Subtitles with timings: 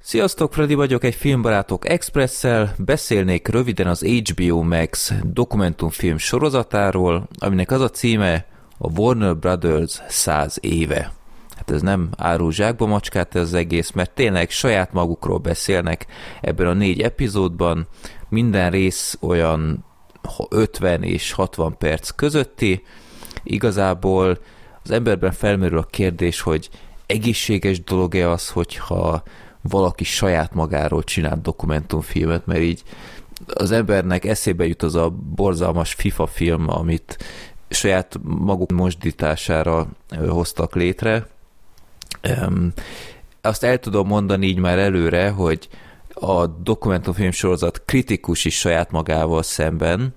[0.00, 2.74] Sziasztok, Freddy vagyok, egy Filmbarátok Expressel.
[2.78, 8.46] Beszélnék röviden az HBO Max dokumentumfilm sorozatáról, aminek az a címe
[8.78, 11.12] a Warner Brothers 100 éve.
[11.56, 16.06] Hát ez nem árul zsákba macskát ez az egész, mert tényleg saját magukról beszélnek
[16.40, 17.86] ebben a négy epizódban.
[18.28, 19.84] Minden rész olyan
[20.48, 22.82] 50 és 60 perc közötti.
[23.42, 24.38] Igazából
[24.82, 26.68] az emberben felmerül a kérdés, hogy
[27.06, 29.22] egészséges dolog-e az, hogyha
[29.62, 32.82] valaki saját magáról csinált dokumentumfilmet, mert így
[33.46, 37.18] az embernek eszébe jut az a borzalmas FIFA film, amit
[37.68, 39.88] saját maguk mosdítására
[40.28, 41.26] hoztak létre.
[43.40, 45.68] Azt el tudom mondani így már előre, hogy
[46.12, 50.14] a dokumentumfilm sorozat kritikus is saját magával szemben,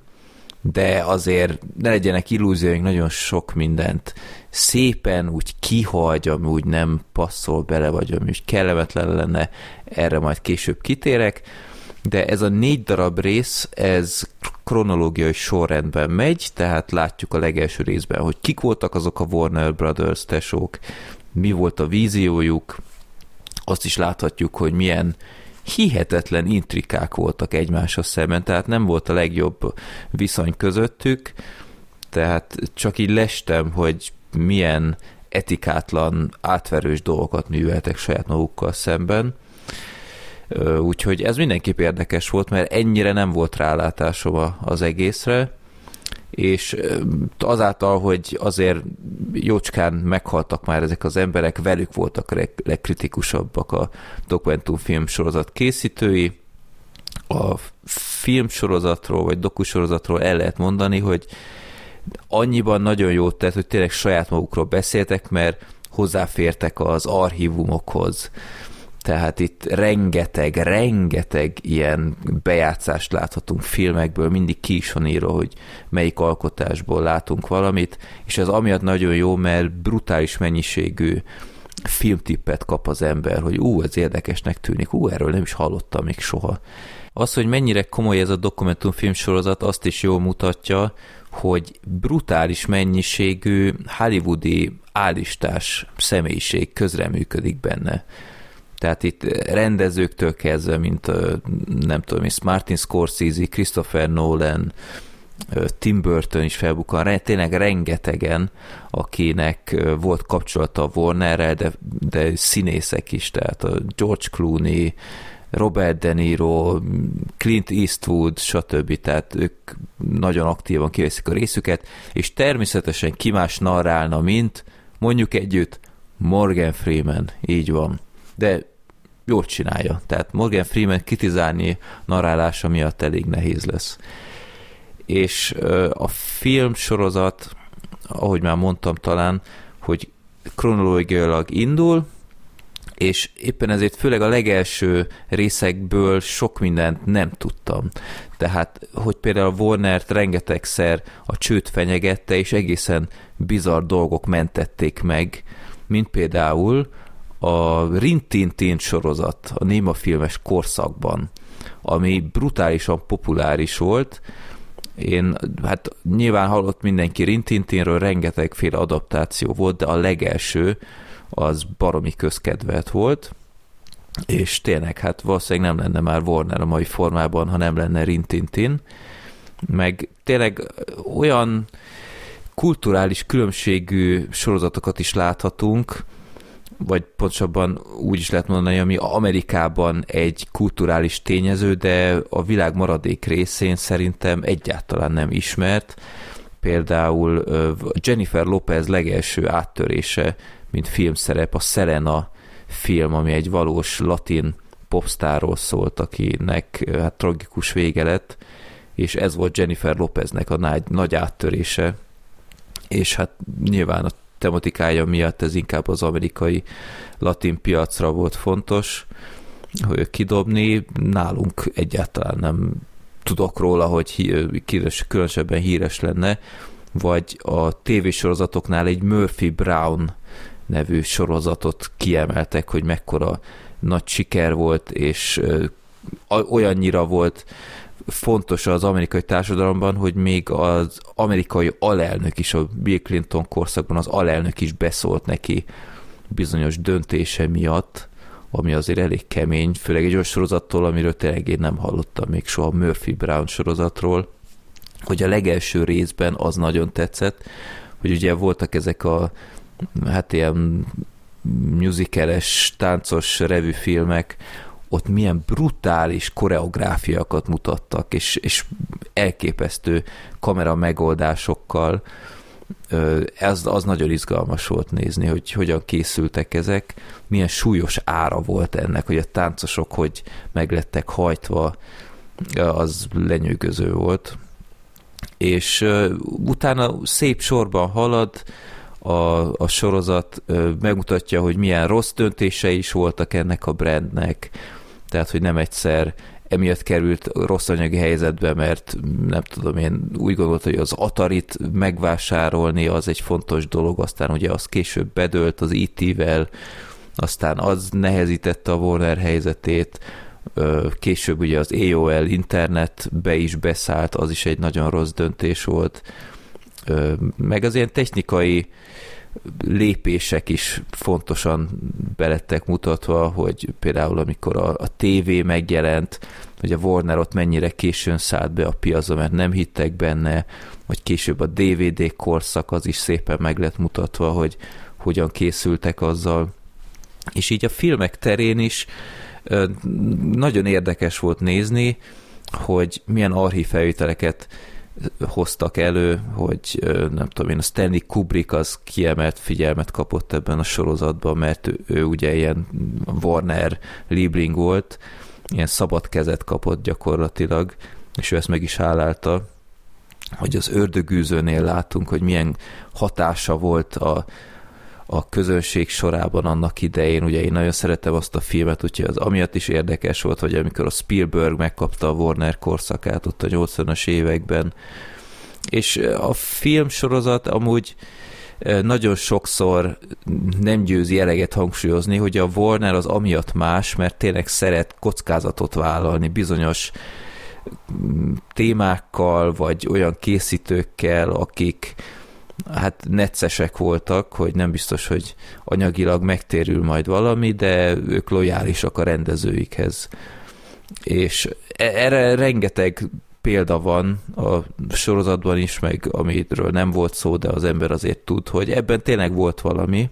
[0.61, 4.13] de azért ne legyenek illúzióink, nagyon sok mindent
[4.51, 9.49] szépen úgy kihagy, ami úgy nem passzol bele, vagy ami úgy kellemetlen lenne,
[9.83, 11.41] erre majd később kitérek,
[12.03, 14.23] de ez a négy darab rész, ez
[14.63, 20.25] kronológiai sorrendben megy, tehát látjuk a legelső részben, hogy kik voltak azok a Warner Brothers
[20.25, 20.79] tesók,
[21.31, 22.77] mi volt a víziójuk,
[23.63, 25.15] azt is láthatjuk, hogy milyen
[25.75, 29.73] hihetetlen intrikák voltak egymáshoz szemben, tehát nem volt a legjobb
[30.09, 31.33] viszony közöttük,
[32.09, 34.97] tehát csak így lestem, hogy milyen
[35.29, 39.35] etikátlan, átverős dolgokat műveltek saját magukkal szemben.
[40.79, 45.51] Úgyhogy ez mindenképp érdekes volt, mert ennyire nem volt rálátásom az egészre,
[46.29, 46.75] és
[47.39, 48.83] azáltal, hogy azért
[49.33, 52.31] jócskán meghaltak már ezek az emberek, velük voltak
[52.63, 53.89] legkritikusabbak a
[54.27, 56.39] dokumentumfilm sorozat készítői.
[57.27, 61.25] A filmsorozatról, vagy dokusorozatról el lehet mondani, hogy
[62.27, 68.31] annyiban nagyon jót tett, hogy tényleg saját magukról beszéltek, mert hozzáfértek az archívumokhoz.
[69.01, 75.53] Tehát itt rengeteg, rengeteg ilyen bejátszást láthatunk filmekből, mindig ki is van írva, hogy
[75.89, 81.17] melyik alkotásból látunk valamit, és ez amiatt nagyon jó, mert brutális mennyiségű
[81.83, 86.19] filmtippet kap az ember, hogy ú, ez érdekesnek tűnik, ú, erről nem is hallottam még
[86.19, 86.59] soha.
[87.13, 90.93] Az, hogy mennyire komoly ez a dokumentumfilm sorozat, azt is jól mutatja,
[91.31, 98.05] hogy brutális mennyiségű hollywoodi állistás személyiség közreműködik benne.
[98.77, 101.11] Tehát itt rendezőktől kezdve, mint
[101.85, 104.73] nem tudom, és Martin Scorsese, Christopher Nolan,
[105.79, 108.51] Tim Burton is felbukkan, tényleg rengetegen,
[108.89, 114.93] akinek volt kapcsolata a Warnerrel, de, de színészek is, tehát a George Clooney,
[115.51, 116.79] Robert De Niro,
[117.37, 118.95] Clint Eastwood, stb.
[118.95, 124.63] Tehát ők nagyon aktívan kiveszik a részüket, és természetesen ki más narrálna, mint
[124.99, 125.79] mondjuk együtt
[126.17, 127.99] Morgan Freeman, így van.
[128.35, 128.69] De
[129.25, 130.01] jól csinálja.
[130.05, 133.97] Tehát Morgan Freeman kritizálni narrálása miatt elég nehéz lesz.
[135.05, 135.55] És
[135.93, 137.55] a film sorozat,
[138.07, 139.41] ahogy már mondtam talán,
[139.79, 140.11] hogy
[140.55, 142.05] kronológiailag indul,
[143.01, 147.89] és éppen ezért főleg a legelső részekből sok mindent nem tudtam.
[148.37, 155.43] Tehát, hogy például a Warner-t rengetegszer a csőt fenyegette, és egészen bizarr dolgok mentették meg,
[155.87, 156.89] mint például
[157.39, 161.29] a Rintintin sorozat a Néma filmes korszakban,
[161.81, 164.21] ami brutálisan populáris volt,
[164.95, 170.77] én, hát nyilván hallott mindenki Rintintinről, rengetegféle adaptáció volt, de a legelső
[171.33, 173.35] az baromi közkedvelt volt,
[174.25, 178.79] és tényleg, hát valószínűleg nem lenne már Warner a mai formában, ha nem lenne Rintintin,
[179.67, 180.71] meg tényleg
[181.15, 181.65] olyan
[182.53, 186.03] kulturális különbségű sorozatokat is láthatunk,
[186.77, 193.25] vagy pontosabban úgy is lehet mondani, ami Amerikában egy kulturális tényező, de a világ maradék
[193.25, 196.01] részén szerintem egyáltalán nem ismert.
[196.59, 197.43] Például
[198.01, 200.35] Jennifer Lopez legelső áttörése,
[200.71, 202.31] mint filmszerep, a Selena
[202.67, 204.55] film, ami egy valós latin
[204.87, 208.37] popstáról szólt, akinek hát tragikus vége lett,
[208.95, 211.95] és ez volt Jennifer Lopeznek a nagy, nagy áttörése,
[212.87, 213.31] és hát
[213.63, 216.63] nyilván a tematikája miatt ez inkább az amerikai
[217.19, 219.07] latin piacra volt fontos,
[219.87, 222.71] hogy kidobni, nálunk egyáltalán nem
[223.23, 224.09] tudok róla, hogy
[224.65, 226.39] híres, különösebben híres lenne,
[226.91, 230.13] vagy a tévésorozatoknál egy Murphy Brown
[230.71, 233.39] nevű sorozatot kiemeltek, hogy mekkora
[233.79, 235.41] nagy siker volt, és
[236.27, 237.45] olyannyira volt
[238.07, 244.07] fontos az amerikai társadalomban, hogy még az amerikai alelnök is, a Bill Clinton korszakban az
[244.07, 245.65] alelnök is beszólt neki
[246.27, 248.09] bizonyos döntése miatt,
[248.51, 252.71] ami azért elég kemény, főleg egy olyan sorozattól, amiről tényleg én nem hallottam még soha
[252.71, 254.31] Murphy Brown sorozatról,
[255.01, 257.43] hogy a legelső részben az nagyon tetszett,
[257.97, 259.31] hogy ugye voltak ezek a
[260.05, 260.85] hát ilyen
[261.77, 264.37] musicales, táncos revűfilmek,
[264.89, 268.65] ott milyen brutális koreográfiakat mutattak, és, és
[269.13, 270.03] elképesztő
[270.39, 272.01] kamera megoldásokkal.
[273.37, 276.93] Ez, az nagyon izgalmas volt nézni, hogy hogyan készültek ezek,
[277.27, 281.75] milyen súlyos ára volt ennek, hogy a táncosok hogy meglettek hajtva,
[282.55, 284.37] az lenyűgöző volt.
[285.37, 285.87] És
[286.23, 288.43] utána szép sorban halad,
[289.01, 290.43] a, a sorozat
[290.81, 294.49] megmutatja, hogy milyen rossz döntései is voltak ennek a brandnek,
[295.09, 296.13] tehát hogy nem egyszer
[296.47, 298.95] emiatt került rossz anyagi helyzetbe, mert
[299.27, 304.51] nem tudom, én úgy gondoltam, hogy az Atarit megvásárolni az egy fontos dolog, aztán ugye
[304.51, 306.49] az később bedőlt az IT-vel,
[307.15, 309.99] aztán az nehezítette a Warner helyzetét,
[310.99, 316.01] később ugye az AOL internetbe is beszállt, az is egy nagyon rossz döntés volt,
[317.35, 318.67] meg az ilyen technikai
[319.63, 321.69] lépések is fontosan
[322.15, 326.19] belettek mutatva, hogy például amikor a, a TV megjelent,
[326.59, 330.45] hogy a Warner ott mennyire későn szállt be a piacba, mert nem hittek benne,
[330.85, 334.57] vagy később a DVD korszak az is szépen meg lett mutatva, hogy
[334.97, 336.53] hogyan készültek azzal.
[337.33, 338.85] És így a filmek terén is
[340.31, 341.97] nagyon érdekes volt nézni,
[342.51, 344.47] hogy milyen archívfelvételeket
[345.27, 346.79] hoztak elő, hogy
[347.13, 351.79] nem tudom én, a Stanley Kubrick az kiemelt figyelmet kapott ebben a sorozatban, mert ő,
[351.85, 352.67] ő ugye ilyen
[353.21, 354.99] Warner Liebling volt,
[355.47, 357.75] ilyen szabad kezet kapott gyakorlatilag,
[358.15, 359.47] és ő ezt meg is állálta,
[360.37, 362.57] hogy az ördögűzőnél látunk, hogy milyen
[362.93, 364.25] hatása volt a,
[365.13, 367.23] a közönség sorában annak idején.
[367.23, 370.85] Ugye én nagyon szeretem azt a filmet, úgyhogy az amiatt is érdekes volt, hogy amikor
[370.85, 374.73] a Spielberg megkapta a Warner korszakát ott a 80-as években,
[375.69, 377.95] és a filmsorozat amúgy
[378.81, 379.97] nagyon sokszor
[380.59, 386.27] nem győzi eleget hangsúlyozni, hogy a Warner az amiatt más, mert tényleg szeret kockázatot vállalni
[386.27, 386.91] bizonyos
[387.93, 391.95] mm, témákkal, vagy olyan készítőkkel, akik
[392.73, 399.03] hát neccesek voltak, hogy nem biztos, hogy anyagilag megtérül majd valami, de ők lojálisak a
[399.03, 400.07] rendezőikhez.
[401.03, 403.09] És e- erre rengeteg
[403.41, 404.57] példa van a
[404.95, 409.33] sorozatban is, meg amiről nem volt szó, de az ember azért tud, hogy ebben tényleg
[409.33, 410.07] volt valami,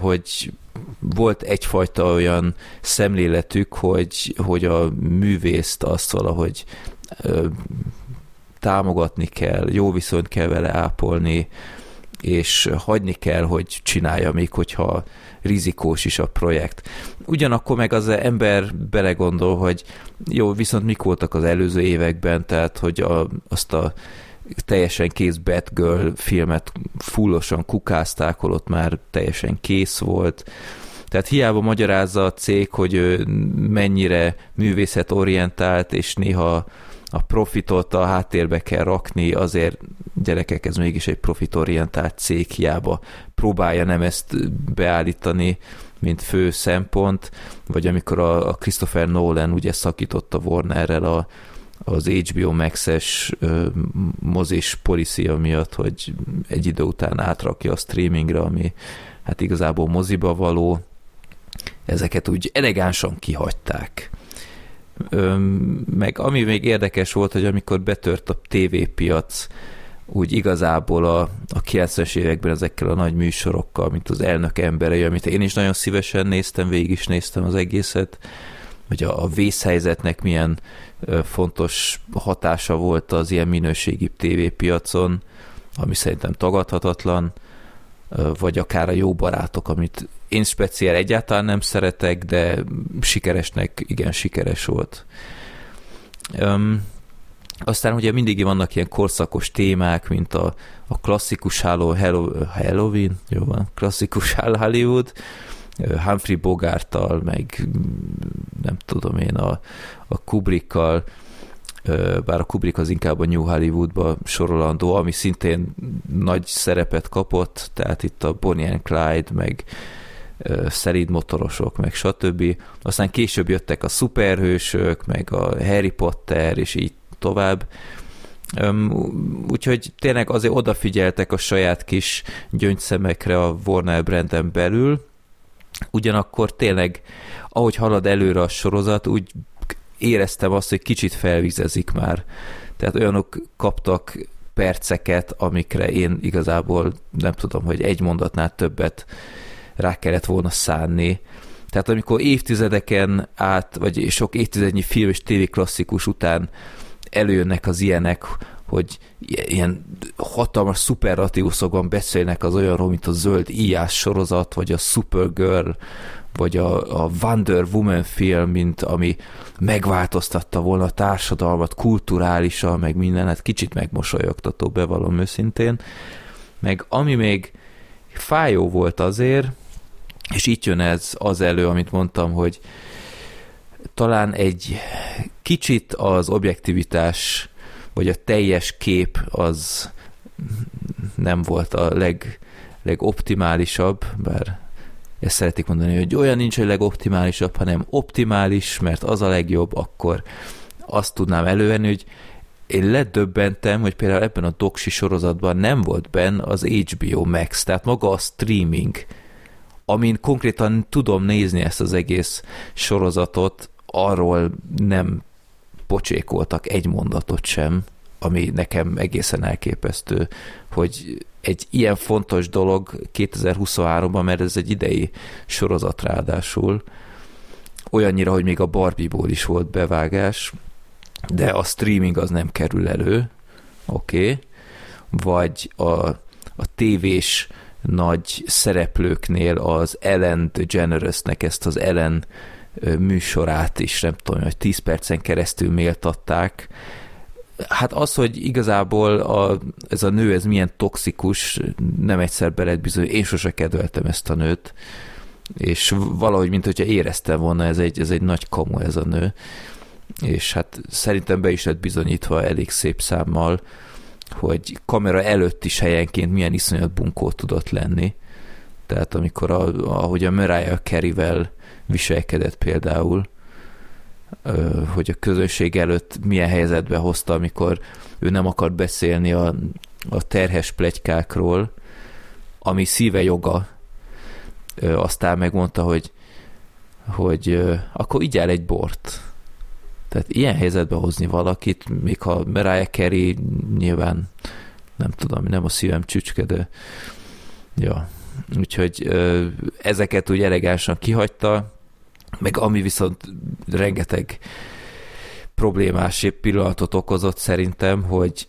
[0.00, 0.52] hogy
[0.98, 6.64] volt egyfajta olyan szemléletük, hogy, hogy a művészt azt valahogy
[8.66, 11.48] támogatni kell, jó viszonyt kell vele ápolni,
[12.20, 15.04] és hagyni kell, hogy csinálja, még hogyha
[15.42, 16.88] rizikós is a projekt.
[17.26, 19.84] Ugyanakkor meg az ember belegondol, hogy
[20.30, 23.92] jó, viszont mik voltak az előző években, tehát hogy a, azt a
[24.64, 30.50] teljesen kész Batgirl filmet fullosan kukázták, holott már teljesen kész volt.
[31.08, 33.20] Tehát hiába magyarázza a cég, hogy
[33.56, 36.66] mennyire művészetorientált, és néha
[37.10, 39.78] a profitot a háttérbe kell rakni, azért
[40.14, 43.00] gyerekek, ez mégis egy profitorientált cég, hiába
[43.34, 45.58] próbálja nem ezt beállítani,
[45.98, 47.30] mint fő szempont,
[47.66, 51.26] vagy amikor a, Christopher Nolan ugye szakította Warnerrel a,
[51.78, 53.32] az HBO Max-es
[54.20, 56.14] mozis policia miatt, hogy
[56.48, 58.72] egy idő után átrakja a streamingre, ami
[59.22, 60.80] hát igazából moziba való,
[61.84, 64.10] ezeket úgy elegánsan kihagyták
[65.96, 69.46] meg ami még érdekes volt, hogy amikor betört a tévépiac,
[70.06, 75.26] úgy igazából a, a 90-es években ezekkel a nagy műsorokkal, mint az elnök emberei, amit
[75.26, 78.18] én is nagyon szívesen néztem, végig is néztem az egészet,
[78.88, 80.58] hogy a, a vészhelyzetnek milyen
[81.24, 85.22] fontos hatása volt az ilyen minőségi tévépiacon,
[85.76, 87.32] ami szerintem tagadhatatlan,
[88.38, 92.64] vagy akár a jó barátok, amit én speciál egyáltalán nem szeretek, de
[93.00, 95.06] sikeresnek igen sikeres volt.
[96.40, 96.82] Um,
[97.58, 100.54] aztán ugye mindig vannak ilyen korszakos témák, mint a,
[100.86, 105.12] a klasszikus Halloween, jó van, klasszikus Hollywood,
[106.04, 107.68] Humphrey Bogarttal, meg
[108.62, 109.60] nem tudom én, a,
[110.08, 111.04] a Kubrickkal,
[112.24, 115.74] bár a Kubrick az inkább a New Hollywoodba sorolandó, ami szintén
[116.12, 119.64] nagy szerepet kapott, tehát itt a Bonnie and Clyde, meg
[120.68, 122.56] szerid motorosok, meg stb.
[122.82, 127.66] Aztán később jöttek a szuperhősök, meg a Harry Potter, és így tovább.
[129.48, 135.04] Úgyhogy tényleg azért odafigyeltek a saját kis gyöngyszemekre a Warner branden belül,
[135.90, 137.02] ugyanakkor tényleg,
[137.48, 139.30] ahogy halad előre a sorozat, úgy
[139.98, 142.24] éreztem azt, hogy kicsit felvizezik már.
[142.76, 144.18] Tehát olyanok kaptak
[144.54, 149.06] perceket, amikre én igazából nem tudom, hogy egy mondatnál többet
[149.74, 151.20] rá kellett volna szánni.
[151.68, 156.48] Tehát amikor évtizedeken át, vagy sok évtizednyi film és tévé klasszikus után
[157.10, 158.24] előjönnek az ilyenek,
[158.68, 158.98] hogy
[159.28, 159.84] ilyen
[160.16, 165.70] hatalmas szuperlatívuszokban beszélnek az olyanról, mint a zöld íjás sorozat, vagy a Supergirl,
[166.36, 169.16] vagy a, a Wonder Woman film, mint ami
[169.60, 175.78] megváltoztatta volna a társadalmat kulturálisan, meg minden, hát kicsit megmosolyogtató, bevallom őszintén.
[176.58, 177.52] Meg ami még
[178.08, 179.48] fájó volt azért,
[180.34, 182.60] és itt jön ez az elő, amit mondtam, hogy
[183.94, 184.76] talán egy
[185.42, 187.48] kicsit az objektivitás,
[187.92, 189.90] vagy a teljes kép az
[191.14, 192.38] nem volt a leg,
[192.82, 194.65] legoptimálisabb, bár
[195.20, 200.22] ezt szeretik mondani, hogy olyan nincs, hogy legoptimálisabb, hanem optimális, mert az a legjobb, akkor
[200.86, 202.04] azt tudnám elővenni, hogy
[202.66, 207.84] én ledöbbentem, hogy például ebben a doksi sorozatban nem volt benne az HBO Max, tehát
[207.84, 209.06] maga a streaming,
[209.84, 212.42] amin konkrétan tudom nézni ezt az egész
[212.72, 215.22] sorozatot, arról nem
[215.86, 217.84] pocsékoltak egy mondatot sem,
[218.18, 220.28] ami nekem egészen elképesztő,
[220.72, 225.10] hogy egy ilyen fontos dolog 2023-ban, mert ez egy idei
[225.46, 226.82] sorozat ráadásul,
[227.90, 230.52] olyannyira, hogy még a Barbie-ból is volt bevágás,
[231.34, 233.30] de a streaming az nem kerül elő,
[233.86, 234.38] oké, okay.
[235.10, 236.08] vagy a,
[236.56, 237.48] a tévés
[237.80, 242.24] nagy szereplőknél az Ellen DeGeneres-nek ezt az Ellen
[242.98, 246.68] műsorát is, nem tudom, hogy 10 percen keresztül méltatták,
[247.68, 249.58] Hát az, hogy igazából a,
[249.88, 251.60] ez a nő, ez milyen toxikus,
[252.00, 254.74] nem egyszer beled bizony, én sose kedveltem ezt a nőt,
[255.56, 259.34] és valahogy, mint hogyha éreztem volna, ez egy, ez egy nagy kamu ez a nő,
[260.22, 263.60] és hát szerintem be is lett bizonyítva elég szép számmal,
[264.30, 268.14] hogy kamera előtt is helyenként milyen iszonyat bunkó tudott lenni.
[268.86, 271.50] Tehát amikor, a, ahogy a Mariah Carey-vel
[271.86, 273.28] viselkedett például,
[274.94, 277.80] hogy a közönség előtt milyen helyzetbe hozta, amikor
[278.18, 279.54] ő nem akart beszélni a,
[280.10, 281.72] a terhes plegykákról,
[282.58, 283.66] ami szíve joga.
[284.82, 286.12] Aztán megmondta, hogy,
[287.06, 289.20] hogy akkor igyál egy bort.
[290.08, 293.38] Tehát ilyen helyzetbe hozni valakit, még ha Mariah Carey
[293.78, 294.28] nyilván
[294.96, 296.68] nem tudom, nem a szívem csücske, de
[297.76, 298.08] ja.
[298.58, 299.08] Úgyhogy
[299.78, 301.75] ezeket úgy elegánsan kihagyta,
[302.38, 303.24] meg ami viszont
[303.70, 304.38] rengeteg
[305.54, 308.48] problémás pillanatot okozott szerintem, hogy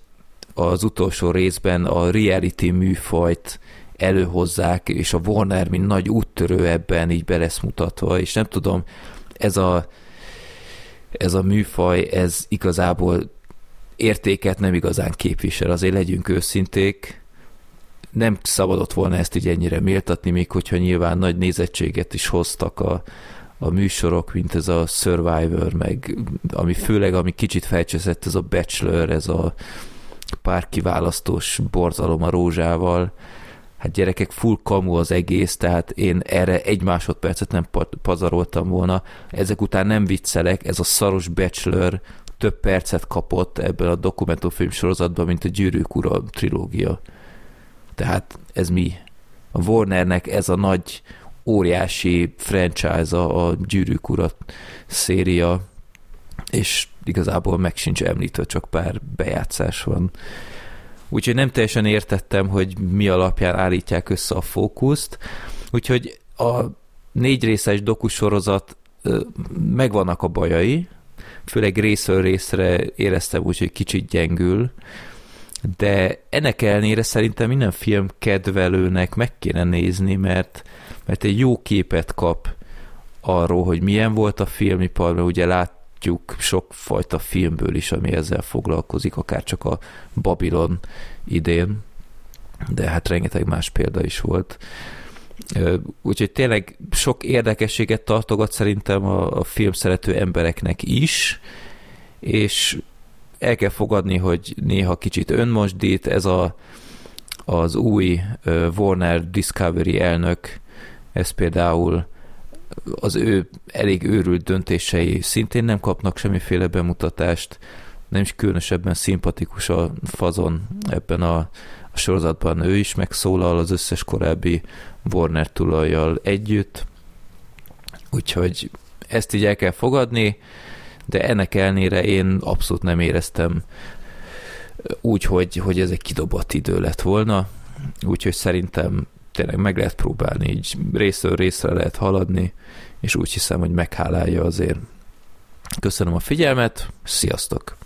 [0.54, 3.60] az utolsó részben a reality műfajt
[3.96, 8.84] előhozzák, és a Warner, mint nagy úttörő ebben így be lesz mutatva, és nem tudom,
[9.34, 9.88] ez a,
[11.12, 13.32] ez a műfaj, ez igazából
[13.96, 17.22] értéket nem igazán képvisel, azért legyünk őszinték,
[18.12, 23.04] nem szabadott volna ezt így ennyire méltatni, még hogyha nyilván nagy nézettséget is hoztak a,
[23.60, 26.18] a műsorok, mint ez a Survivor, meg
[26.50, 29.54] ami főleg, ami kicsit felcseszett, ez a Bachelor, ez a
[30.42, 33.14] pár kiválasztós borzalom a rózsával,
[33.78, 37.68] hát gyerekek, full kamu az egész, tehát én erre egy másodpercet nem
[38.02, 39.04] pazaroltam volna.
[39.30, 42.02] Ezek után nem viccelek, ez a szaros Bachelor
[42.38, 47.02] több percet kapott ebben a dokumentumfilm sorozatban, mint a Gyűrűk Ura trilógia.
[47.96, 48.94] Tehát ez mi?
[49.52, 51.02] A Warnernek ez a nagy
[51.48, 54.30] óriási franchise-a a Gyűrűk Ura
[54.86, 55.62] széria,
[56.52, 60.12] és igazából meg sincs említve, csak pár bejátszás van.
[61.10, 65.18] Úgyhogy nem teljesen értettem, hogy mi alapján állítják össze a fókuszt.
[65.72, 66.64] Úgyhogy a
[67.12, 68.78] négy részes dokusorozat
[69.76, 70.88] megvannak a bajai,
[71.46, 74.72] főleg részről részre éreztem úgy, hogy kicsit gyengül,
[75.78, 80.64] de ennek ellenére szerintem minden film kedvelőnek meg kéne nézni, mert
[81.08, 82.48] mert egy jó képet kap
[83.22, 89.18] arról, hogy milyen volt a filmipar, mert ugye látjuk sokfajta filmből is, ami ezzel foglalkozik,
[89.18, 89.80] akár csak a
[90.22, 90.80] Babylon
[91.26, 91.78] idén,
[92.70, 94.58] de hát rengeteg más példa is volt.
[96.02, 101.40] Úgyhogy tényleg sok érdekességet tartogat szerintem a, a film szerető embereknek is,
[102.20, 102.82] és
[103.40, 106.56] el kell fogadni, hogy néha kicsit önmosdít, ez a,
[107.46, 108.20] az új
[108.76, 110.60] Warner Discovery elnök
[111.18, 112.06] ez például
[112.96, 117.60] az ő elég őrült döntései szintén nem kapnak semmiféle bemutatást,
[118.08, 121.38] nem is különösebben szimpatikus a fazon ebben a,
[121.92, 122.62] a sorozatban.
[122.62, 124.62] Ő is megszólal az összes korábbi
[125.12, 126.86] Warner tulajjal együtt,
[128.12, 128.72] úgyhogy
[129.08, 130.38] ezt így el kell fogadni,
[131.06, 133.64] de ennek ellenére én abszolút nem éreztem
[135.02, 137.48] úgy, hogy, hogy ez egy kidobott idő lett volna,
[138.06, 142.54] úgyhogy szerintem tényleg meg lehet próbálni, így részről részre lehet haladni,
[143.00, 144.80] és úgy hiszem, hogy meghálálja azért.
[145.80, 147.77] Köszönöm a figyelmet, sziasztok!